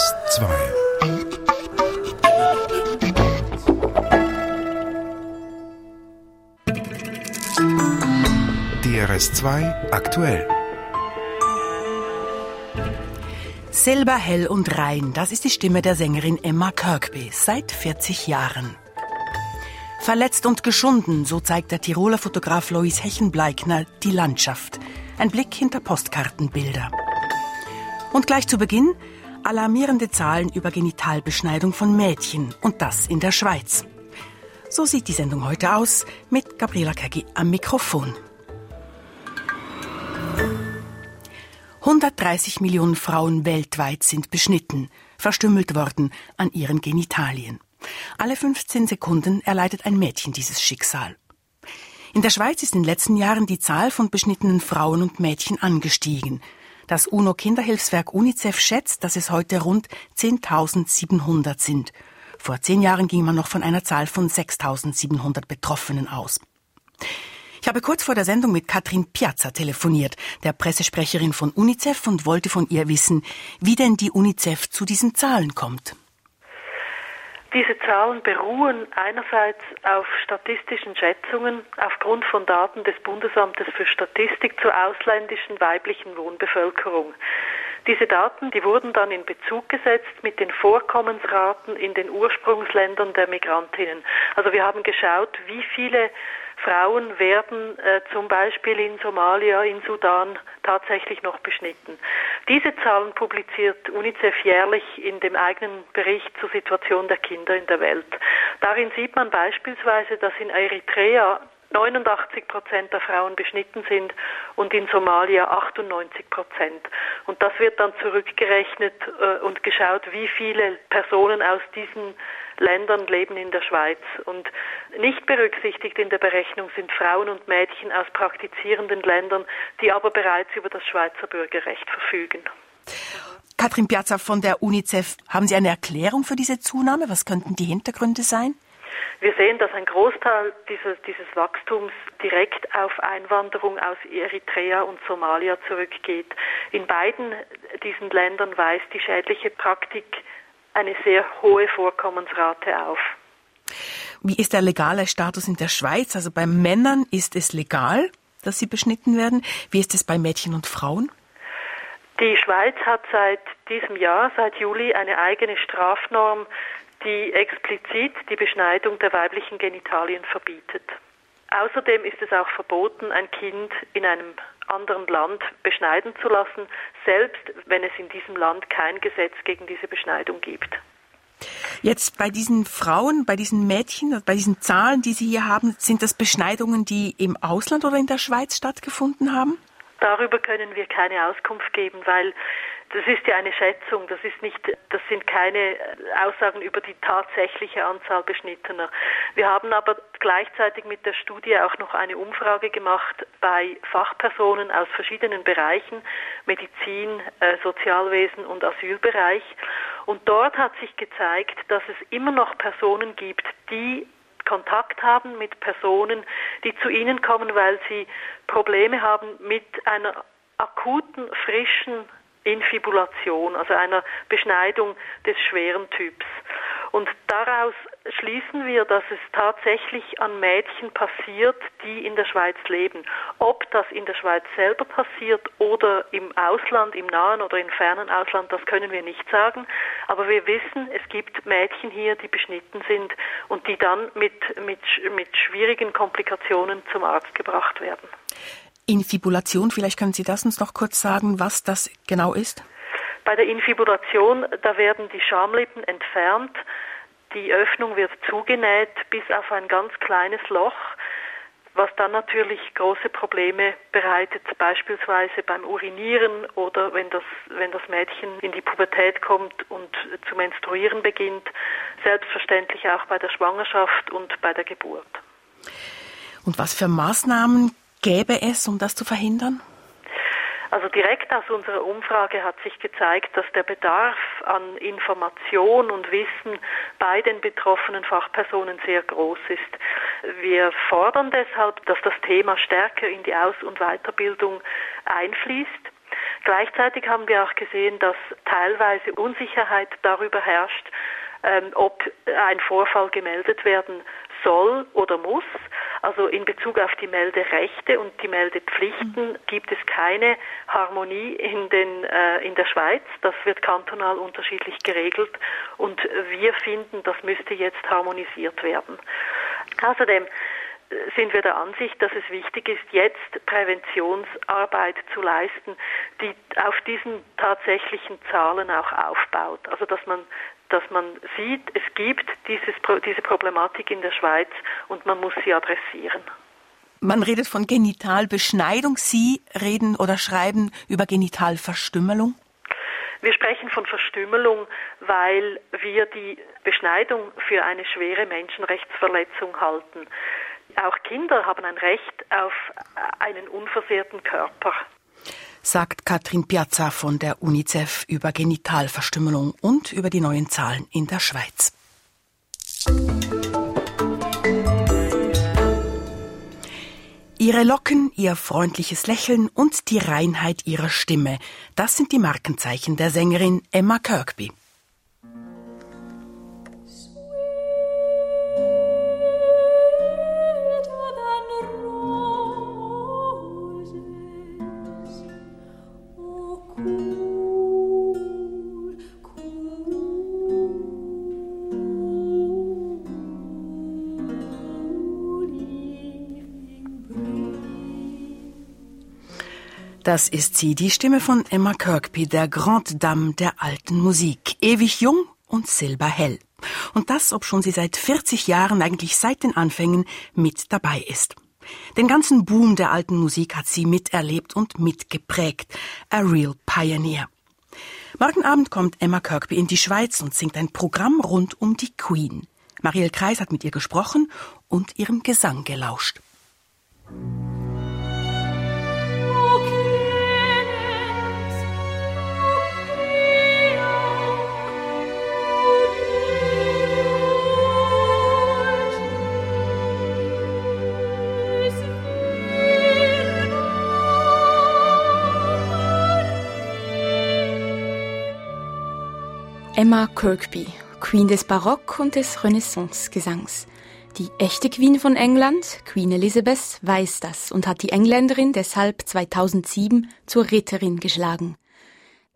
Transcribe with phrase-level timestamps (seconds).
[0.00, 0.48] DRS2.
[8.82, 10.48] DRS2 aktuell.
[13.70, 18.76] Silber, hell und rein, das ist die Stimme der Sängerin Emma Kirkby seit 40 Jahren.
[20.00, 24.80] Verletzt und geschunden, so zeigt der Tiroler Fotograf Lois Hechenbleikner die Landschaft.
[25.18, 26.90] Ein Blick hinter Postkartenbilder.
[28.14, 28.94] Und gleich zu Beginn
[29.44, 33.84] alarmierende Zahlen über Genitalbeschneidung von Mädchen und das in der Schweiz.
[34.68, 38.14] So sieht die Sendung heute aus mit Gabriela Keggi am Mikrofon.
[41.80, 47.58] 130 Millionen Frauen weltweit sind beschnitten, verstümmelt worden an ihren Genitalien.
[48.18, 51.16] Alle 15 Sekunden erleidet ein Mädchen dieses Schicksal.
[52.12, 55.60] In der Schweiz ist in den letzten Jahren die Zahl von beschnittenen Frauen und Mädchen
[55.62, 56.40] angestiegen.
[56.90, 59.86] Das UNO-Kinderhilfswerk UNICEF schätzt, dass es heute rund
[60.18, 61.92] 10.700 sind.
[62.36, 66.40] Vor zehn Jahren ging man noch von einer Zahl von 6.700 Betroffenen aus.
[67.62, 72.26] Ich habe kurz vor der Sendung mit Katrin Piazza telefoniert, der Pressesprecherin von UNICEF, und
[72.26, 73.22] wollte von ihr wissen,
[73.60, 75.94] wie denn die UNICEF zu diesen Zahlen kommt.
[77.52, 84.72] Diese Zahlen beruhen einerseits auf statistischen Schätzungen aufgrund von Daten des Bundesamtes für Statistik zur
[84.86, 87.12] ausländischen weiblichen Wohnbevölkerung.
[87.88, 93.26] Diese Daten, die wurden dann in Bezug gesetzt mit den Vorkommensraten in den Ursprungsländern der
[93.26, 94.04] Migrantinnen.
[94.36, 96.10] Also wir haben geschaut, wie viele
[96.64, 101.98] Frauen werden äh, zum Beispiel in Somalia, in Sudan tatsächlich noch beschnitten.
[102.48, 107.80] Diese Zahlen publiziert UNICEF jährlich in dem eigenen Bericht zur Situation der Kinder in der
[107.80, 108.06] Welt.
[108.60, 111.40] Darin sieht man beispielsweise, dass in Eritrea
[111.72, 114.12] 89 Prozent der Frauen beschnitten sind
[114.56, 116.82] und in Somalia 98 Prozent.
[117.26, 122.14] Und das wird dann zurückgerechnet äh, und geschaut, wie viele Personen aus diesen
[122.60, 123.98] Ländern leben in der Schweiz.
[124.24, 124.48] Und
[124.98, 129.44] nicht berücksichtigt in der Berechnung sind Frauen und Mädchen aus praktizierenden Ländern,
[129.80, 132.42] die aber bereits über das Schweizer Bürgerrecht verfügen.
[133.56, 137.08] Katrin Piazza von der UNICEF, haben Sie eine Erklärung für diese Zunahme?
[137.08, 138.54] Was könnten die Hintergründe sein?
[139.20, 141.92] Wir sehen, dass ein Großteil dieses, dieses Wachstums
[142.22, 146.34] direkt auf Einwanderung aus Eritrea und Somalia zurückgeht.
[146.72, 147.34] In beiden
[147.84, 150.06] diesen Ländern weist die schädliche Praktik
[150.74, 152.98] eine sehr hohe Vorkommensrate auf.
[154.22, 156.14] Wie ist der legale Status in der Schweiz?
[156.14, 158.10] Also bei Männern ist es legal,
[158.44, 159.42] dass sie beschnitten werden.
[159.70, 161.10] Wie ist es bei Mädchen und Frauen?
[162.20, 166.46] Die Schweiz hat seit diesem Jahr, seit Juli, eine eigene Strafnorm,
[167.02, 170.82] die explizit die Beschneidung der weiblichen Genitalien verbietet.
[171.50, 174.34] Außerdem ist es auch verboten, ein Kind in einem
[174.70, 176.66] anderen Land beschneiden zu lassen,
[177.04, 180.78] selbst wenn es in diesem Land kein Gesetz gegen diese Beschneidung gibt.
[181.82, 186.02] Jetzt bei diesen Frauen, bei diesen Mädchen, bei diesen Zahlen, die Sie hier haben, sind
[186.02, 189.56] das Beschneidungen, die im Ausland oder in der Schweiz stattgefunden haben?
[190.00, 192.32] Darüber können wir keine Auskunft geben, weil
[192.92, 195.76] das ist ja eine Schätzung, das ist nicht, das sind keine
[196.24, 198.90] Aussagen über die tatsächliche Anzahl Beschnittener.
[199.36, 204.88] Wir haben aber gleichzeitig mit der Studie auch noch eine Umfrage gemacht bei Fachpersonen aus
[204.96, 206.02] verschiedenen Bereichen,
[206.46, 209.44] Medizin, äh, Sozialwesen und Asylbereich.
[210.06, 214.04] Und dort hat sich gezeigt, dass es immer noch Personen gibt, die
[214.48, 216.24] Kontakt haben mit Personen,
[216.64, 218.08] die zu ihnen kommen, weil sie
[218.48, 220.24] Probleme haben mit einer
[220.58, 222.04] akuten, frischen
[222.52, 224.96] Infibulation, also einer Beschneidung
[225.26, 226.26] des schweren Typs.
[226.92, 227.74] Und daraus
[228.18, 233.04] schließen wir, dass es tatsächlich an Mädchen passiert, die in der Schweiz leben.
[233.38, 238.10] Ob das in der Schweiz selber passiert oder im Ausland, im nahen oder im fernen
[238.10, 239.66] Ausland, das können wir nicht sagen.
[240.08, 243.14] Aber wir wissen, es gibt Mädchen hier, die beschnitten sind
[243.48, 244.32] und die dann mit,
[244.66, 244.80] mit,
[245.14, 248.08] mit schwierigen Komplikationen zum Arzt gebracht werden.
[248.90, 252.64] Infibulation, vielleicht können Sie das uns noch kurz sagen, was das genau ist?
[253.24, 256.56] Bei der Infibulation, da werden die Schamlippen entfernt,
[257.34, 260.74] die Öffnung wird zugenäht bis auf ein ganz kleines Loch,
[261.74, 268.40] was dann natürlich große Probleme bereitet, beispielsweise beim Urinieren oder wenn das, wenn das Mädchen
[268.40, 269.88] in die Pubertät kommt und
[270.28, 271.48] zu menstruieren beginnt,
[272.02, 275.06] selbstverständlich auch bei der Schwangerschaft und bei der Geburt.
[276.44, 279.60] Und was für Maßnahmen gäbe es, um das zu verhindern?
[280.70, 286.60] Also direkt aus unserer Umfrage hat sich gezeigt, dass der Bedarf an Information und Wissen
[287.00, 290.40] bei den betroffenen Fachpersonen sehr groß ist.
[290.42, 294.60] Wir fordern deshalb, dass das Thema stärker in die Aus- und Weiterbildung
[295.06, 295.68] einfließt.
[296.44, 300.88] Gleichzeitig haben wir auch gesehen, dass teilweise Unsicherheit darüber herrscht,
[301.42, 304.02] ähm, ob ein Vorfall gemeldet werden
[304.44, 305.44] soll oder muss.
[306.02, 310.36] Also in Bezug auf die Melderechte und die Meldepflichten gibt es keine
[310.68, 313.02] Harmonie in, den, äh, in der Schweiz.
[313.20, 315.32] Das wird kantonal unterschiedlich geregelt
[315.76, 316.00] und
[316.30, 318.98] wir finden, das müsste jetzt harmonisiert werden.
[319.82, 320.26] Außerdem
[321.14, 325.76] sind wir der Ansicht, dass es wichtig ist, jetzt Präventionsarbeit zu leisten,
[326.20, 329.60] die auf diesen tatsächlichen Zahlen auch aufbaut.
[329.68, 330.20] Also dass man
[330.70, 331.04] dass man
[331.36, 332.74] sieht, es gibt dieses,
[333.04, 334.48] diese Problematik in der Schweiz
[334.88, 336.22] und man muss sie adressieren.
[337.00, 338.96] Man redet von Genitalbeschneidung.
[338.98, 342.34] Sie reden oder schreiben über Genitalverstümmelung?
[343.22, 344.66] Wir sprechen von Verstümmelung,
[345.00, 350.06] weil wir die Beschneidung für eine schwere Menschenrechtsverletzung halten.
[350.76, 352.52] Auch Kinder haben ein Recht auf
[353.18, 354.72] einen unversehrten Körper.
[355.62, 361.20] Sagt Katrin Piazza von der UNICEF über Genitalverstümmelung und über die neuen Zahlen in der
[361.20, 361.72] Schweiz.
[367.38, 371.38] Ihre Locken, ihr freundliches Lächeln und die Reinheit ihrer Stimme,
[371.74, 374.52] das sind die Markenzeichen der Sängerin Emma Kirkby.
[400.02, 404.56] Das ist sie, die Stimme von Emma Kirkby, der Grande Dame der alten Musik.
[404.62, 406.38] Ewig jung und silberhell.
[406.94, 411.36] Und das, ob schon sie seit 40 Jahren, eigentlich seit den Anfängen, mit dabei ist.
[411.98, 415.70] Den ganzen Boom der alten Musik hat sie miterlebt und mitgeprägt.
[416.08, 417.28] A real pioneer.
[418.18, 421.92] Morgen Abend kommt Emma Kirkby in die Schweiz und singt ein Programm rund um die
[421.94, 422.46] Queen.
[422.80, 424.32] Marielle Kreis hat mit ihr gesprochen
[424.68, 426.20] und ihrem Gesang gelauscht.
[449.80, 450.66] Emma Kirkby,
[451.00, 453.66] Queen des Barock und des Renaissance-Gesangs.
[454.18, 460.10] Die echte Queen von England, Queen Elizabeth, weiß das und hat die Engländerin deshalb 2007
[460.26, 461.56] zur Ritterin geschlagen.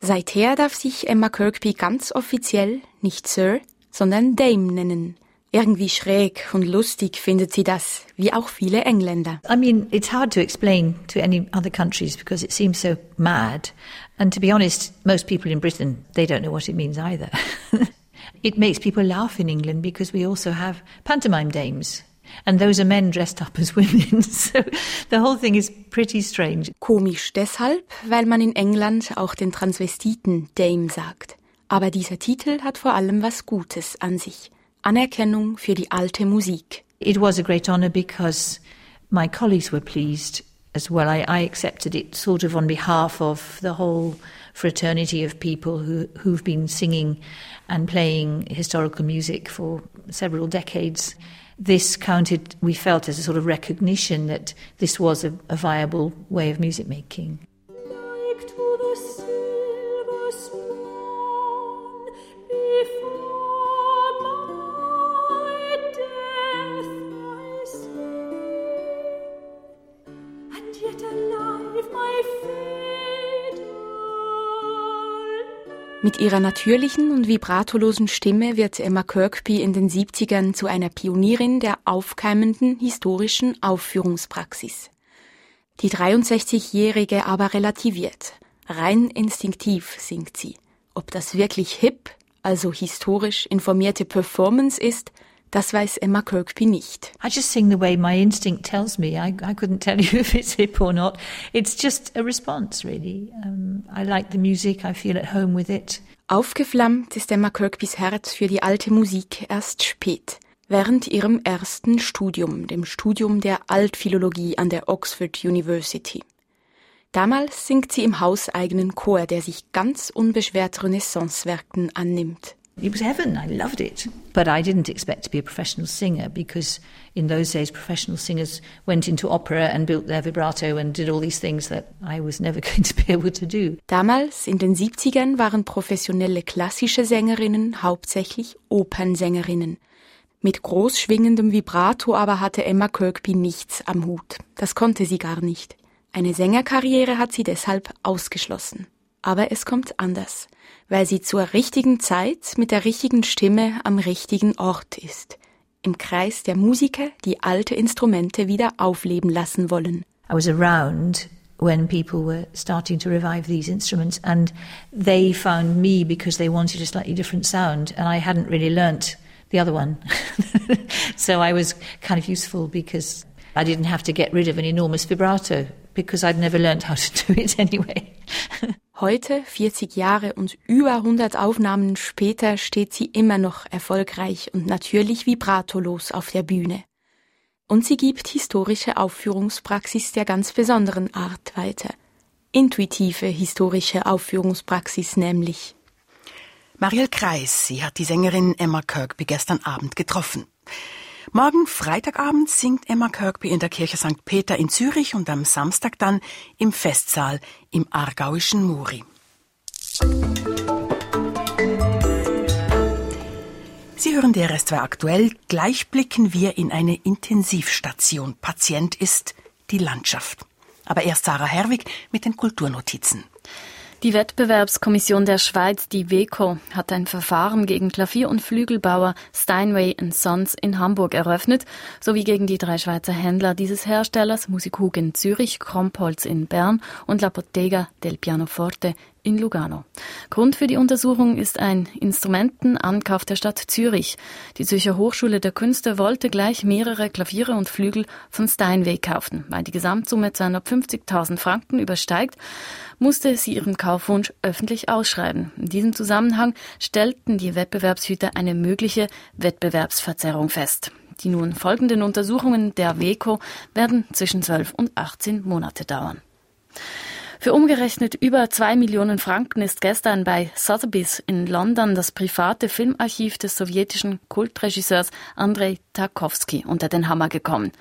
[0.00, 3.60] Seither darf sich Emma Kirkby ganz offiziell nicht Sir,
[3.90, 5.18] sondern Dame nennen.
[5.52, 9.40] Irgendwie schräg und lustig findet sie das, wie auch viele Engländer.
[9.48, 13.72] I mean, it's hard to explain to any other countries because it seems so mad.
[14.18, 17.30] And to be honest, most people in Britain, they don't know what it means either.
[18.42, 22.02] it makes people laugh in England because we also have pantomime dames.
[22.46, 24.22] And those are men dressed up as women.
[24.22, 24.62] So
[25.10, 26.72] the whole thing is pretty strange.
[26.80, 31.36] Komisch deshalb, weil man in England auch den Transvestiten Dame sagt.
[31.68, 34.50] Aber dieser Titel hat vor allem was Gutes an sich.
[34.82, 36.84] Anerkennung für die alte Musik.
[36.98, 38.60] It was a great honor because
[39.10, 40.44] my colleagues were pleased
[40.74, 41.08] as well.
[41.08, 44.16] I, I accepted it sort of on behalf of the whole
[44.52, 47.20] fraternity of people who, who've been singing
[47.68, 51.14] and playing historical music for several decades.
[51.58, 56.12] This counted, we felt, as a sort of recognition that this was a, a viable
[56.30, 57.46] way of music making.
[76.04, 81.60] Mit ihrer natürlichen und vibratolosen Stimme wird Emma Kirkby in den 70ern zu einer Pionierin
[81.60, 84.90] der aufkeimenden historischen Aufführungspraxis.
[85.80, 88.34] Die 63-Jährige aber relativiert.
[88.66, 90.56] Rein instinktiv singt sie.
[90.94, 92.10] Ob das wirklich hip,
[92.42, 95.10] also historisch informierte Performance ist,
[95.54, 97.12] Das weiß Emma Kirkby nicht.
[97.22, 99.10] I just sing the way my instinct tells me.
[99.10, 101.16] I, I couldn't tell you if it's hip or not.
[101.52, 103.30] It's just a response, really.
[103.44, 104.84] Um, I like the music.
[104.84, 106.00] I feel at home with it.
[106.26, 110.40] Aufgeflammt ist Emma Kirkbys Herz für die alte Musik erst spät.
[110.66, 116.24] Während ihrem ersten Studium, dem Studium der Altphilologie an der Oxford University.
[117.12, 122.56] Damals singt sie im hauseigenen Chor, der sich ganz unbeschwert Renaissancewerken annimmt.
[122.82, 123.36] It was heaven.
[123.36, 124.06] I loved it.
[124.32, 126.80] But I didn't expect to be a professional singer because
[127.14, 131.20] in those days professional singers went into opera and built their vibrato and did all
[131.20, 133.78] these things that I was never going to be able to do.
[133.86, 139.78] Damals in den 70ern waren professionelle klassische Sängerinnen hauptsächlich Opernsängerinnen.
[140.40, 144.36] Mit groß schwingendem Vibrato aber hatte Emma Kirkby nichts am Hut.
[144.56, 145.76] Das konnte sie gar nicht.
[146.12, 148.88] Eine Sängerkarriere hat sie deshalb ausgeschlossen.
[149.26, 150.48] Aber es kommt anders
[150.88, 155.38] weil sie zur richtigen Zeit mit der richtigen Stimme am richtigen Ort ist.
[155.82, 160.04] Im Kreis der Musiker, die alte Instrumente wieder aufleben lassen wollen.
[160.30, 161.28] I was around
[161.58, 164.52] when people were starting to revive these instruments and
[164.92, 169.18] they found me because they wanted a slightly different sound and I hadn't really learnt
[169.50, 169.98] the other one.
[171.16, 174.64] so I was kind of useful because I didn't have to get rid of an
[174.64, 178.14] enormous vibrato because I'd never learned how to do it anyway.
[179.00, 185.26] Heute, 40 Jahre und über 100 Aufnahmen später, steht sie immer noch erfolgreich und natürlich
[185.26, 186.84] vibratolos auf der Bühne.
[187.66, 191.92] Und sie gibt historische Aufführungspraxis der ganz besonderen Art weiter.
[192.52, 195.74] Intuitive historische Aufführungspraxis nämlich.
[196.78, 200.46] Marielle Kreis, sie hat die Sängerin Emma Kirkby gestern Abend getroffen.
[201.36, 204.24] Morgen Freitagabend singt Emma Kirkby in der Kirche St.
[204.24, 206.20] Peter in Zürich und am Samstag dann
[206.58, 207.40] im Festsaal
[207.72, 209.02] im aargauischen Muri.
[213.96, 215.34] Sie hören der RS2 aktuell.
[215.48, 218.36] Gleich blicken wir in eine Intensivstation.
[218.40, 219.34] Patient ist
[219.72, 220.46] die Landschaft.
[220.84, 223.24] Aber erst Sarah Herwig mit den Kulturnotizen.
[224.04, 230.54] Die Wettbewerbskommission der Schweiz, die WECO, hat ein Verfahren gegen Klavier- und Flügelbauer Steinway Sons
[230.60, 231.64] in Hamburg eröffnet,
[232.02, 237.22] sowie gegen die drei Schweizer Händler dieses Herstellers, Musikhug in Zürich, Krompholz in Bern und
[237.22, 238.92] La Bottega del Pianoforte
[239.22, 239.84] in Lugano.
[240.28, 244.18] Grund für die Untersuchung ist ein Instrumentenankauf der Stadt Zürich.
[244.58, 249.44] Die Zürcher Hochschule der Künste wollte gleich mehrere Klaviere und Flügel von Steinway kaufen.
[249.48, 252.36] Weil die Gesamtsumme 250.000 Franken übersteigt,
[252.98, 255.52] musste sie ihren Kaufwunsch öffentlich ausschreiben.
[255.56, 260.90] In diesem Zusammenhang stellten die Wettbewerbshüter eine mögliche Wettbewerbsverzerrung fest.
[261.20, 263.38] Die nun folgenden Untersuchungen der WECO
[263.74, 266.20] werden zwischen 12 und 18 Monate dauern.
[267.44, 273.36] Für umgerechnet über zwei Millionen Franken ist gestern bei Sotheby's in London das private Filmarchiv
[273.36, 277.72] des sowjetischen Kultregisseurs Andrei Tarkovsky unter den Hammer gekommen.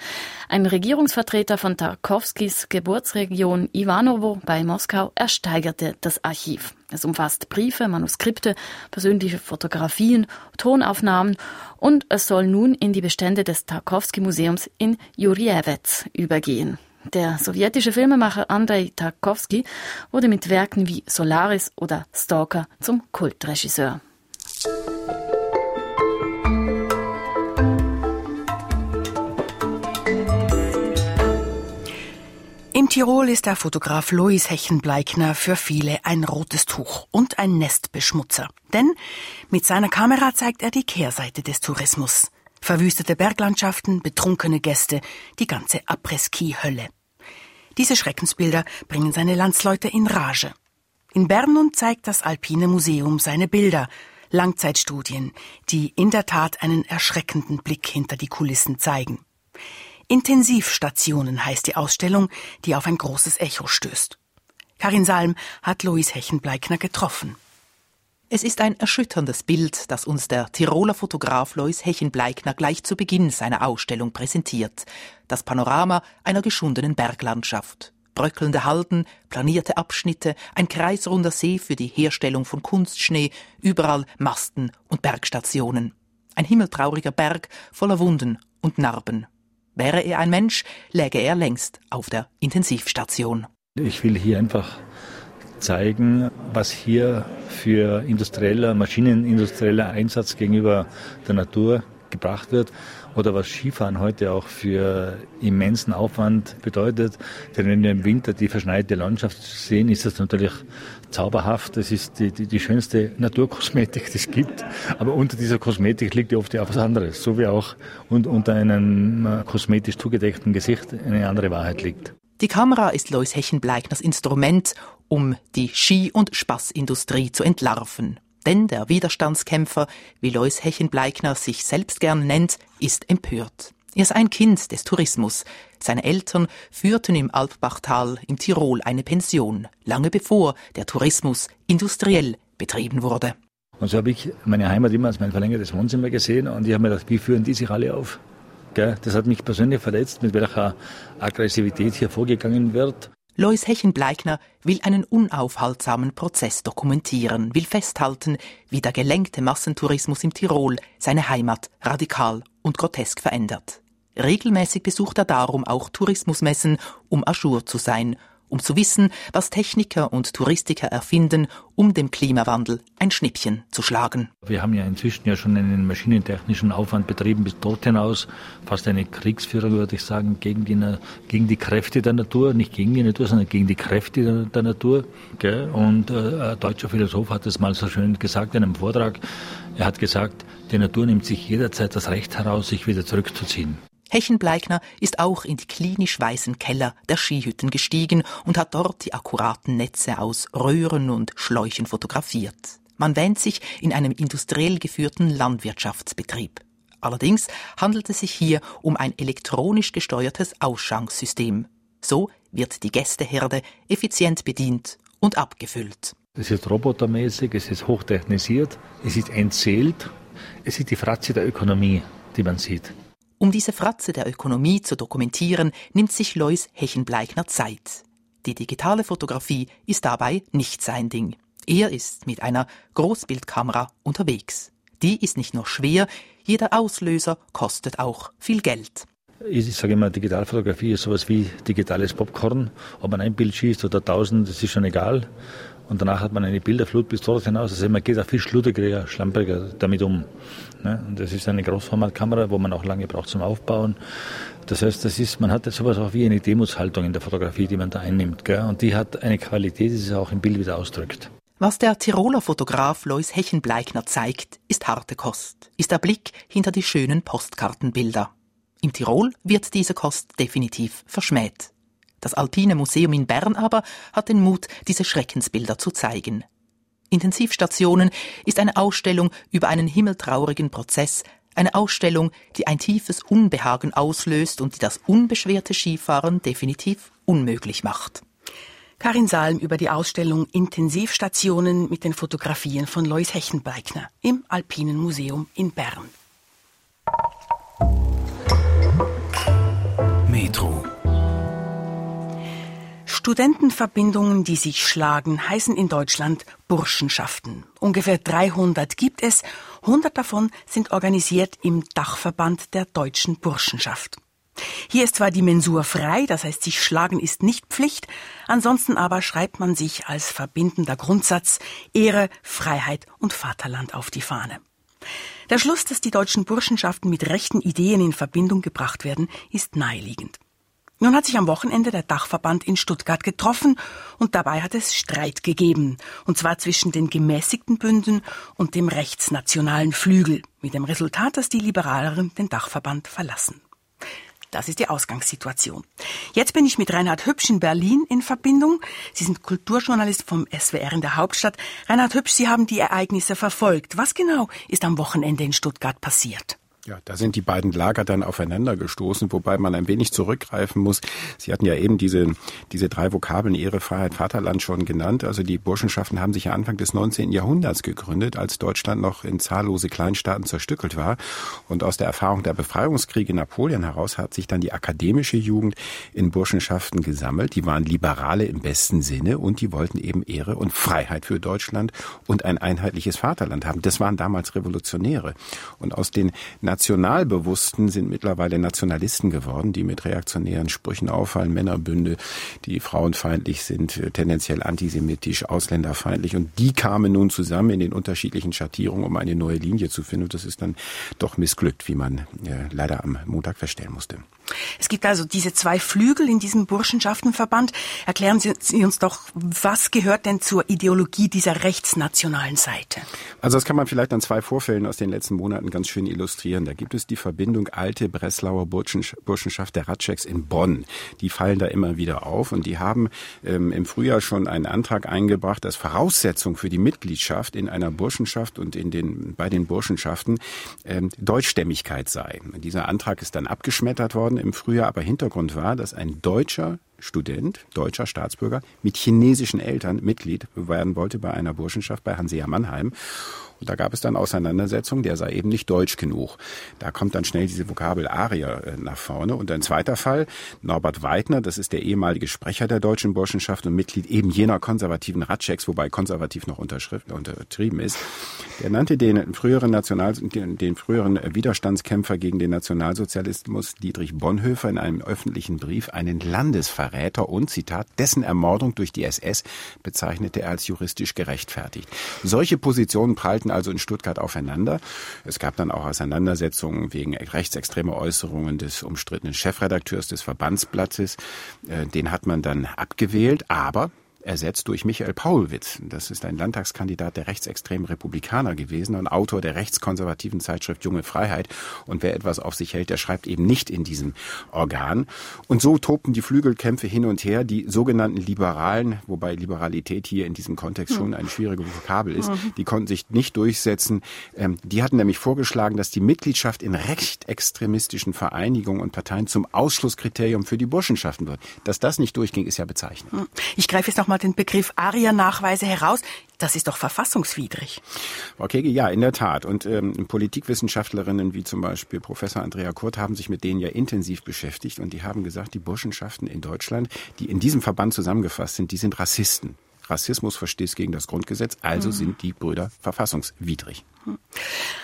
[0.50, 6.74] Ein Regierungsvertreter von Tarkovskys Geburtsregion Ivanovo bei Moskau ersteigerte das Archiv.
[6.92, 8.56] Es umfasst Briefe, Manuskripte,
[8.92, 10.28] persönliche Fotografien,
[10.58, 11.38] Tonaufnahmen
[11.78, 16.78] und es soll nun in die Bestände des Tarkovsky Museums in Jurjewetz übergehen.
[17.12, 19.66] Der sowjetische Filmemacher Andrei Tarkovsky
[20.12, 24.00] wurde mit Werken wie Solaris oder Stalker zum Kultregisseur.
[32.76, 38.48] Im Tirol ist der Fotograf Lois Hechenbleikner für viele ein rotes Tuch und ein Nestbeschmutzer.
[38.74, 38.94] Denn
[39.52, 42.32] mit seiner Kamera zeigt er die Kehrseite des Tourismus.
[42.64, 45.02] Verwüstete Berglandschaften, betrunkene Gäste,
[45.38, 46.88] die ganze Après-Ski-Hölle.
[47.78, 50.54] Diese Schreckensbilder bringen seine Landsleute in Rage.
[51.14, 53.90] In Bern nun zeigt das Alpine Museum seine Bilder,
[54.30, 55.34] Langzeitstudien,
[55.68, 59.26] die in der Tat einen erschreckenden Blick hinter die Kulissen zeigen.
[60.08, 62.30] Intensivstationen heißt die Ausstellung,
[62.64, 64.18] die auf ein großes Echo stößt.
[64.80, 67.36] Karin Salm hat Louis Hechenbleikner getroffen.
[68.36, 73.30] Es ist ein erschütterndes Bild, das uns der Tiroler Fotograf Lois Hechenbleikner gleich zu Beginn
[73.30, 74.86] seiner Ausstellung präsentiert.
[75.28, 77.94] Das Panorama einer geschundenen Berglandschaft.
[78.16, 83.30] Bröckelnde Halden, planierte Abschnitte, ein kreisrunder See für die Herstellung von Kunstschnee,
[83.62, 85.94] überall Masten und Bergstationen.
[86.34, 89.28] Ein himmeltrauriger Berg voller Wunden und Narben.
[89.76, 93.46] Wäre er ein Mensch, läge er längst auf der Intensivstation.
[93.76, 94.80] Ich will hier einfach
[95.64, 100.86] zeigen, was hier für industrieller, maschinenindustrieller Einsatz gegenüber
[101.28, 102.72] der Natur gebracht wird
[103.16, 107.18] oder was Skifahren heute auch für immensen Aufwand bedeutet.
[107.56, 110.52] Denn wenn wir im Winter die verschneite Landschaft sehen, ist das natürlich
[111.10, 111.78] zauberhaft.
[111.78, 114.64] Das ist die, die, die schönste Naturkosmetik, die es gibt.
[115.00, 117.22] Aber unter dieser Kosmetik liegt ja oft ja auch was anderes.
[117.22, 117.76] So wie auch
[118.10, 122.14] unter einem äh, kosmetisch zugedeckten Gesicht eine andere Wahrheit liegt.
[122.42, 124.74] Die Kamera ist Lois Hechenbleikners Instrument,
[125.08, 128.20] um die Ski- und Spaßindustrie zu entlarven.
[128.46, 129.88] Denn der Widerstandskämpfer,
[130.20, 133.74] wie Lois Hechenbleikner sich selbst gern nennt, ist empört.
[133.96, 135.46] Er ist ein Kind des Tourismus.
[135.80, 143.04] Seine Eltern führten im Alpbachtal im Tirol eine Pension, lange bevor der Tourismus industriell betrieben
[143.04, 143.36] wurde.
[143.80, 146.82] Und so habe ich meine Heimat immer als mein verlängertes Wohnzimmer gesehen und ich habe
[146.82, 148.20] mir gedacht, wie führen die sich alle auf?
[148.76, 150.76] Das hat mich persönlich verletzt, mit welcher
[151.20, 153.12] Aggressivität hier vorgegangen wird.
[153.36, 158.38] Lois Hechenbleikner will einen unaufhaltsamen Prozess dokumentieren, will festhalten,
[158.70, 163.82] wie der gelenkte Massentourismus im Tirol seine Heimat radikal und grotesk verändert.
[164.16, 166.78] Regelmäßig besucht er darum auch Tourismusmessen,
[167.10, 168.18] um ajour zu sein
[168.54, 174.30] um zu wissen, was Techniker und Touristiker erfinden, um dem Klimawandel ein Schnippchen zu schlagen.
[174.46, 178.28] Wir haben ja inzwischen ja schon einen maschinentechnischen Aufwand betrieben bis dort hinaus,
[178.64, 180.78] fast eine Kriegsführung würde ich sagen, gegen die,
[181.28, 184.62] gegen die Kräfte der Natur, nicht gegen die Natur, sondern gegen die Kräfte der, der
[184.62, 185.06] Natur.
[185.40, 185.72] Gell?
[185.72, 189.20] Und äh, ein deutscher Philosoph hat es mal so schön gesagt in einem Vortrag.
[189.78, 193.80] Er hat gesagt, die Natur nimmt sich jederzeit das Recht heraus, sich wieder zurückzuziehen.
[194.14, 199.14] Hechenbleikner ist auch in die klinisch weißen Keller der Skihütten gestiegen und hat dort die
[199.16, 202.80] akkuraten Netze aus Röhren und Schläuchen fotografiert.
[202.98, 206.60] Man wähnt sich in einem industriell geführten Landwirtschaftsbetrieb.
[207.02, 211.66] Allerdings handelt es sich hier um ein elektronisch gesteuertes Ausschanksystem.
[212.00, 216.16] So wird die Gästeherde effizient bedient und abgefüllt.
[216.36, 220.12] Es ist robotermäßig, es ist hochtechnisiert, es ist entzählt,
[220.64, 222.04] es ist die Fratze der Ökonomie,
[222.38, 222.94] die man sieht.
[223.44, 228.06] Um diese Fratze der Ökonomie zu dokumentieren, nimmt sich Lois Hechenbleikner Zeit.
[228.46, 231.36] Die digitale Fotografie ist dabei nicht sein Ding.
[231.68, 234.72] Er ist mit einer Großbildkamera unterwegs.
[235.02, 236.08] Die ist nicht nur schwer,
[236.46, 239.04] jeder Auslöser kostet auch viel Geld.
[239.46, 242.72] Ich sage immer, Digitalfotografie ist sowas wie digitales Popcorn.
[243.02, 245.28] Ob man ein Bild schießt oder tausend, das ist schon egal.
[245.90, 247.72] Und danach hat man eine Bilderflut bis dort hinaus.
[247.72, 250.24] Also man geht auch viel schludriger, schlampiger damit um.
[250.84, 251.04] Ne?
[251.08, 253.96] Und das ist eine Großformatkamera, wo man auch lange braucht zum Aufbauen.
[254.66, 257.78] Das heißt, das ist, man hat sowas auch wie eine Demutshaltung in der Fotografie, die
[257.78, 258.46] man da einnimmt.
[258.46, 258.62] Gell?
[258.62, 261.30] Und die hat eine Qualität, die sich auch im Bild wieder ausdrückt.
[261.60, 266.84] Was der Tiroler Fotograf Lois Hechenbleikner zeigt, ist harte Kost, ist der Blick hinter die
[266.84, 268.32] schönen Postkartenbilder.
[268.82, 271.72] Im Tirol wird diese Kost definitiv verschmäht.
[272.20, 276.44] Das Alpine Museum in Bern aber hat den Mut, diese Schreckensbilder zu zeigen.
[277.14, 278.10] Intensivstationen
[278.46, 281.24] ist eine Ausstellung über einen himmeltraurigen Prozess,
[281.56, 288.24] eine Ausstellung, die ein tiefes Unbehagen auslöst und die das unbeschwerte Skifahren definitiv unmöglich macht.
[288.98, 295.48] Karin Salm über die Ausstellung Intensivstationen mit den Fotografien von Lois Hechenbeigner im Alpinen Museum
[295.56, 296.10] in Bern.
[303.24, 307.64] Studentenverbindungen, die sich schlagen, heißen in Deutschland Burschenschaften.
[307.80, 309.44] Ungefähr 300 gibt es.
[309.84, 314.18] 100 davon sind organisiert im Dachverband der deutschen Burschenschaft.
[314.90, 318.08] Hier ist zwar die Mensur frei, das heißt, sich schlagen ist nicht Pflicht,
[318.46, 321.60] ansonsten aber schreibt man sich als verbindender Grundsatz
[321.94, 324.60] Ehre, Freiheit und Vaterland auf die Fahne.
[325.50, 330.40] Der Schluss, dass die deutschen Burschenschaften mit rechten Ideen in Verbindung gebracht werden, ist naheliegend.
[331.04, 333.78] Nun hat sich am Wochenende der Dachverband in Stuttgart getroffen
[334.20, 338.22] und dabei hat es Streit gegeben, und zwar zwischen den gemäßigten Bünden
[338.56, 343.60] und dem rechtsnationalen Flügel, mit dem Resultat, dass die Liberaleren den Dachverband verlassen.
[344.50, 345.84] Das ist die Ausgangssituation.
[346.36, 348.80] Jetzt bin ich mit Reinhard Hübsch in Berlin in Verbindung.
[349.14, 351.58] Sie sind Kulturjournalist vom SWR in der Hauptstadt.
[351.90, 353.98] Reinhard Hübsch, Sie haben die Ereignisse verfolgt.
[353.98, 356.60] Was genau ist am Wochenende in Stuttgart passiert?
[356.86, 361.00] Ja, da sind die beiden Lager dann aufeinander gestoßen, wobei man ein wenig zurückgreifen muss.
[361.38, 362.34] Sie hatten ja eben diese,
[362.74, 365.24] diese drei Vokabeln Ehre, Freiheit, Vaterland schon genannt.
[365.24, 367.32] Also die Burschenschaften haben sich ja Anfang des 19.
[367.32, 371.16] Jahrhunderts gegründet, als Deutschland noch in zahllose Kleinstaaten zerstückelt war.
[371.70, 375.76] Und aus der Erfahrung der Befreiungskriege Napoleon heraus hat sich dann die akademische Jugend
[376.12, 377.56] in Burschenschaften gesammelt.
[377.56, 381.94] Die waren Liberale im besten Sinne und die wollten eben Ehre und Freiheit für Deutschland
[382.28, 383.82] und ein einheitliches Vaterland haben.
[383.82, 385.34] Das waren damals Revolutionäre.
[385.80, 386.34] Und aus den
[386.74, 392.18] Nationalbewussten sind mittlerweile Nationalisten geworden, die mit reaktionären Sprüchen auffallen, Männerbünde,
[392.66, 396.36] die frauenfeindlich sind, tendenziell antisemitisch, ausländerfeindlich.
[396.36, 400.24] Und die kamen nun zusammen in den unterschiedlichen Schattierungen, um eine neue Linie zu finden.
[400.24, 400.76] Und das ist dann
[401.20, 404.18] doch missglückt, wie man äh, leider am Montag feststellen musste.
[404.80, 407.72] Es gibt also diese zwei Flügel in diesem Burschenschaftenverband.
[408.06, 413.02] Erklären Sie uns doch, was gehört denn zur Ideologie dieser rechtsnationalen Seite?
[413.42, 416.63] Also das kann man vielleicht an zwei Vorfällen aus den letzten Monaten ganz schön illustrieren.
[416.66, 420.86] Da gibt es die Verbindung alte Breslauer Burschenschaft der Ratscheks in Bonn.
[421.22, 423.10] Die fallen da immer wieder auf und die haben
[423.44, 428.60] ähm, im Frühjahr schon einen Antrag eingebracht, dass Voraussetzung für die Mitgliedschaft in einer Burschenschaft
[428.60, 430.40] und in den, bei den Burschenschaften
[430.86, 432.40] ähm, Deutschstämmigkeit sei.
[432.58, 437.66] Dieser Antrag ist dann abgeschmettert worden im Frühjahr, aber Hintergrund war, dass ein deutscher Student,
[437.74, 442.94] deutscher Staatsbürger, mit chinesischen Eltern Mitglied werden wollte bei einer Burschenschaft bei Hansea Mannheim.
[443.64, 446.38] Und da gab es dann Auseinandersetzungen, der sei eben nicht deutsch genug.
[446.80, 449.38] Da kommt dann schnell diese Vokabel Arier äh, nach vorne.
[449.38, 450.28] Und ein zweiter Fall,
[450.62, 455.24] Norbert Weidner, das ist der ehemalige Sprecher der deutschen Burschenschaft und Mitglied eben jener konservativen
[455.24, 457.98] Ratschecks, wobei konservativ noch untertrieben ist.
[458.62, 465.02] Der nannte den früheren National, den, früheren Widerstandskämpfer gegen den Nationalsozialismus Dietrich Bonhoeffer in einem
[465.02, 466.20] öffentlichen Brief einen
[466.94, 469.44] Landesverräter und, Zitat, dessen Ermordung durch die SS
[469.82, 471.88] bezeichnete er als juristisch gerechtfertigt.
[472.24, 474.80] Solche Positionen prallten also in Stuttgart aufeinander.
[475.26, 481.18] Es gab dann auch Auseinandersetzungen wegen rechtsextremer Äußerungen des umstrittenen Chefredakteurs des Verbandsblattes.
[481.68, 483.92] Äh, den hat man dann abgewählt, aber
[484.26, 485.80] ersetzt durch Michael Paulwitz.
[485.82, 491.50] Das ist ein Landtagskandidat der rechtsextremen Republikaner gewesen und Autor der rechtskonservativen Zeitschrift Junge Freiheit.
[491.86, 494.14] Und wer etwas auf sich hält, der schreibt eben nicht in diesem
[494.52, 495.08] Organ.
[495.48, 497.44] Und so tobten die Flügelkämpfe hin und her.
[497.44, 502.54] Die sogenannten Liberalen, wobei Liberalität hier in diesem Kontext schon eine schwierige Vokabel ist, mhm.
[502.58, 504.02] die konnten sich nicht durchsetzen.
[504.36, 510.46] Ähm, die hatten nämlich vorgeschlagen, dass die Mitgliedschaft in rechtsextremistischen Vereinigungen und Parteien zum Ausschlusskriterium
[510.46, 511.40] für die Burschenschaften wird.
[511.64, 513.28] Dass das nicht durchging, ist ja bezeichnend.
[513.56, 516.02] Ich greife jetzt noch mal den Begriff ARIA-Nachweise heraus.
[516.38, 517.82] Das ist doch verfassungswidrig.
[518.38, 519.44] Frau Kege, ja, in der Tat.
[519.44, 524.24] Und ähm, Politikwissenschaftlerinnen wie zum Beispiel Professor Andrea Kurt haben sich mit denen ja intensiv
[524.24, 528.72] beschäftigt und die haben gesagt, die Burschenschaften in Deutschland, die in diesem Verband zusammengefasst sind,
[528.72, 529.56] die sind Rassisten.
[529.90, 531.94] Rassismus verstößt gegen das Grundgesetz, also mhm.
[531.94, 533.86] sind die Brüder verfassungswidrig.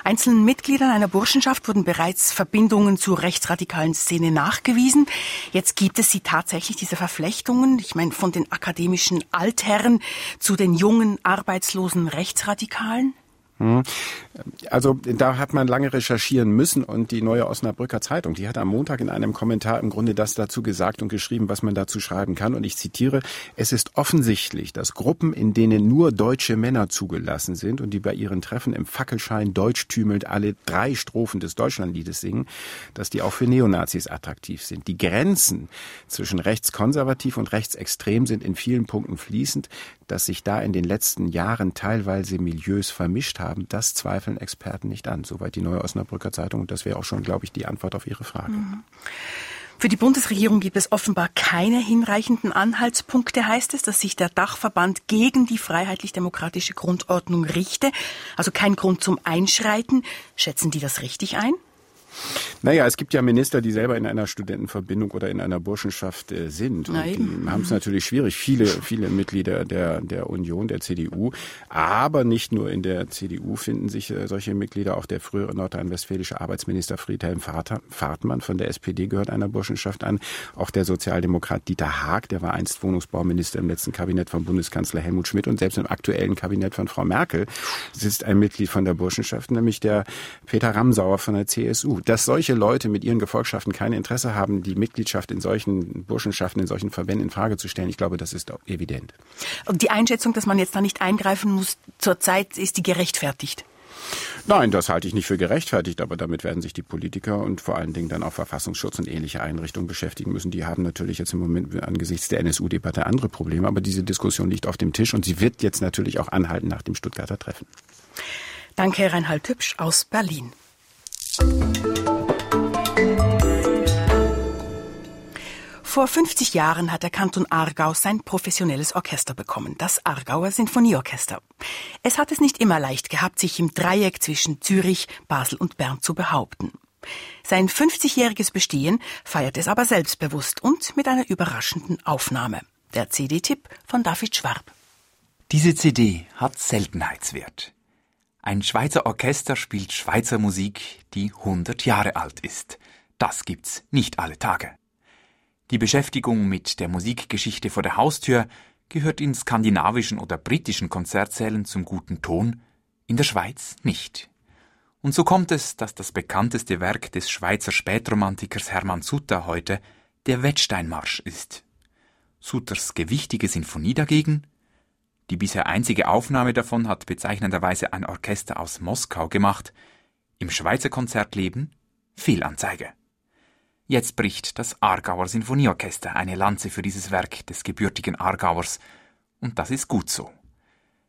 [0.04, 5.08] Einzelnen Mitgliedern einer Burschenschaft wurden bereits Verbindungen zur rechtsradikalen Szene nachgewiesen.
[5.52, 7.80] Jetzt gibt es sie tatsächlich, diese Verflechtungen.
[7.80, 10.02] Ich meine, von den akademischen Altherren
[10.40, 13.14] zu den jungen, arbeitslosen Rechtsradikalen.
[13.60, 13.84] Hm.
[14.70, 18.70] Also da hat man lange recherchieren müssen und die neue Osnabrücker Zeitung, die hat am
[18.70, 22.36] Montag in einem Kommentar im Grunde das dazu gesagt und geschrieben, was man dazu schreiben
[22.36, 22.56] kann.
[22.56, 23.22] Und ich zitiere,
[23.58, 28.14] es ist offensichtlich, dass Gruppen, in denen nur deutsche Männer zugelassen sind und die bei
[28.14, 32.48] ihren Treffen im Fackelschein deutschtümelnd alle drei Strophen des Deutschlandliedes singen,
[32.94, 34.88] dass die auch für Neonazis attraktiv sind.
[34.88, 35.68] Die Grenzen
[36.08, 39.68] zwischen rechtskonservativ und rechtsextrem sind in vielen Punkten fließend.
[40.10, 45.08] Dass sich da in den letzten Jahren teilweise Milieus vermischt haben, das zweifeln Experten nicht
[45.08, 45.24] an.
[45.24, 46.62] Soweit die Neue Osnabrücker Zeitung.
[46.62, 48.52] Und das wäre auch schon, glaube ich, die Antwort auf Ihre Frage.
[48.52, 48.84] Mhm.
[49.78, 55.08] Für die Bundesregierung gibt es offenbar keine hinreichenden Anhaltspunkte, heißt es, dass sich der Dachverband
[55.08, 57.94] gegen die freiheitlich-demokratische Grundordnung richte.
[58.36, 60.04] Also kein Grund zum Einschreiten.
[60.36, 61.54] Schätzen die das richtig ein?
[62.62, 66.50] Naja, es gibt ja Minister, die selber in einer Studentenverbindung oder in einer Burschenschaft äh,
[66.50, 66.90] sind.
[66.90, 68.36] Und die haben es natürlich schwierig.
[68.36, 71.32] Viele, viele Mitglieder der, der Union, der CDU.
[71.70, 74.98] Aber nicht nur in der CDU finden sich äh, solche Mitglieder.
[74.98, 80.20] Auch der frühere nordrhein-westfälische Arbeitsminister Friedhelm Fahrtmann von der SPD gehört einer Burschenschaft an.
[80.56, 85.28] Auch der Sozialdemokrat Dieter Haag, der war einst Wohnungsbauminister im letzten Kabinett von Bundeskanzler Helmut
[85.28, 87.46] Schmidt und selbst im aktuellen Kabinett von Frau Merkel
[87.96, 90.04] ist ein Mitglied von der Burschenschaft, nämlich der
[90.46, 91.99] Peter Ramsauer von der CSU.
[92.06, 96.68] Dass solche Leute mit ihren Gefolgschaften kein Interesse haben, die Mitgliedschaft in solchen Burschenschaften, in
[96.68, 99.14] solchen Verbänden in Frage zu stellen, ich glaube, das ist evident.
[99.66, 103.66] Und die Einschätzung, dass man jetzt da nicht eingreifen muss, zurzeit ist die gerechtfertigt?
[104.48, 107.78] Nein, das halte ich nicht für gerechtfertigt, aber damit werden sich die Politiker und vor
[107.78, 110.52] allen Dingen dann auch Verfassungsschutz und ähnliche Einrichtungen beschäftigen müssen.
[110.52, 114.66] Die haben natürlich jetzt im Moment angesichts der NSU-Debatte andere Probleme, aber diese Diskussion liegt
[114.66, 117.68] auf dem Tisch und sie wird jetzt natürlich auch anhalten nach dem Stuttgarter Treffen.
[118.76, 120.54] Danke, Reinhard Hübsch aus Berlin.
[125.90, 131.42] Vor 50 Jahren hat der Kanton Aargau sein professionelles Orchester bekommen, das Aargauer Sinfonieorchester.
[132.04, 136.00] Es hat es nicht immer leicht gehabt, sich im Dreieck zwischen Zürich, Basel und Bern
[136.00, 136.74] zu behaupten.
[137.44, 142.62] Sein 50-jähriges Bestehen feiert es aber selbstbewusst und mit einer überraschenden Aufnahme.
[142.94, 144.72] Der CD-Tipp von David Schwab.
[145.52, 147.74] Diese CD hat Seltenheitswert.
[148.44, 152.78] Ein Schweizer Orchester spielt Schweizer Musik, die 100 Jahre alt ist.
[153.18, 154.79] Das gibt's nicht alle Tage.
[155.72, 158.48] Die Beschäftigung mit der Musikgeschichte vor der Haustür
[158.90, 162.62] gehört in skandinavischen oder britischen Konzertsälen zum guten Ton,
[163.06, 164.30] in der Schweiz nicht.
[165.02, 169.80] Und so kommt es, dass das bekannteste Werk des Schweizer Spätromantikers Hermann Sutter heute
[170.26, 171.64] der Wettsteinmarsch ist.
[172.40, 174.44] Sutters gewichtige Sinfonie dagegen
[175.30, 179.74] die bisher einzige Aufnahme davon hat bezeichnenderweise ein Orchester aus Moskau gemacht.
[180.40, 181.72] Im Schweizer Konzertleben
[182.16, 182.94] Fehlanzeige.
[183.92, 188.80] Jetzt bricht das Aargauer Sinfonieorchester eine Lanze für dieses Werk des gebürtigen Aargauers,
[189.42, 190.30] und das ist gut so.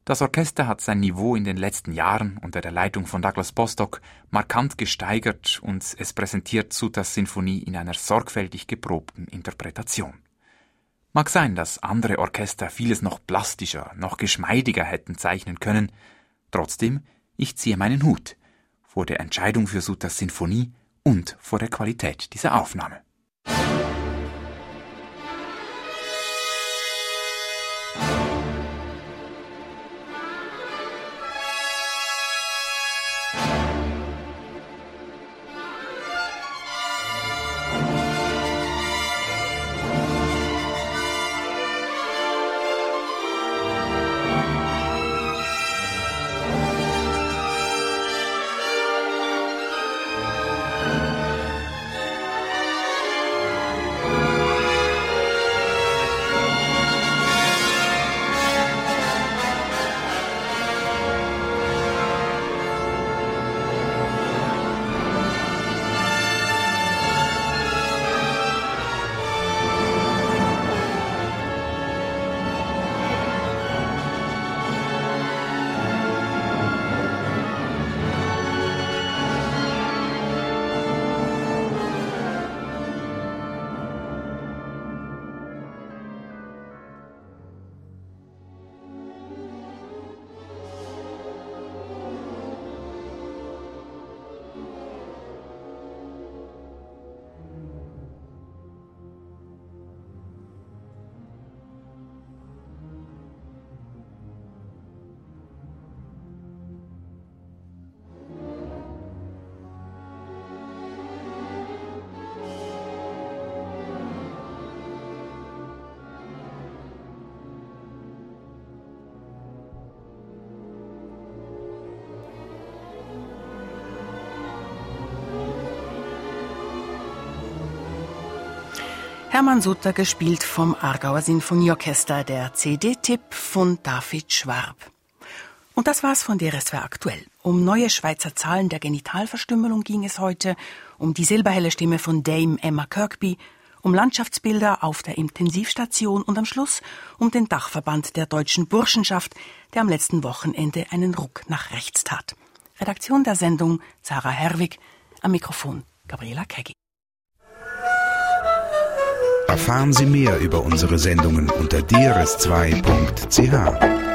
[0.07, 4.01] Das Orchester hat sein Niveau in den letzten Jahren unter der Leitung von Douglas Bostock
[4.31, 10.15] markant gesteigert und es präsentiert Sutas Sinfonie in einer sorgfältig geprobten Interpretation.
[11.13, 15.93] Mag sein, dass andere Orchester vieles noch plastischer, noch geschmeidiger hätten zeichnen können,
[16.51, 17.03] trotzdem
[17.37, 18.39] Ich ziehe meinen Hut
[18.83, 20.73] vor der Entscheidung für Sutas Sinfonie
[21.11, 23.01] und vor der Qualität dieser Aufnahme.
[129.33, 134.75] Hermann Sutter gespielt vom Aargauer Sinfonieorchester, der CD-Tipp von David Schwab.
[135.75, 137.25] Und das war's von DRSW aktuell.
[137.41, 140.57] Um neue Schweizer Zahlen der Genitalverstümmelung ging es heute,
[140.99, 143.39] um die silberhelle Stimme von Dame Emma Kirkby,
[143.83, 146.83] um Landschaftsbilder auf der Intensivstation und am Schluss
[147.17, 149.37] um den Dachverband der deutschen Burschenschaft,
[149.75, 152.35] der am letzten Wochenende einen Ruck nach rechts tat.
[152.81, 154.81] Redaktion der Sendung Sarah Herwig,
[155.23, 156.80] am Mikrofon Gabriela Keggi.
[159.51, 164.10] Erfahren Sie mehr über unsere Sendungen unter drs2.ch.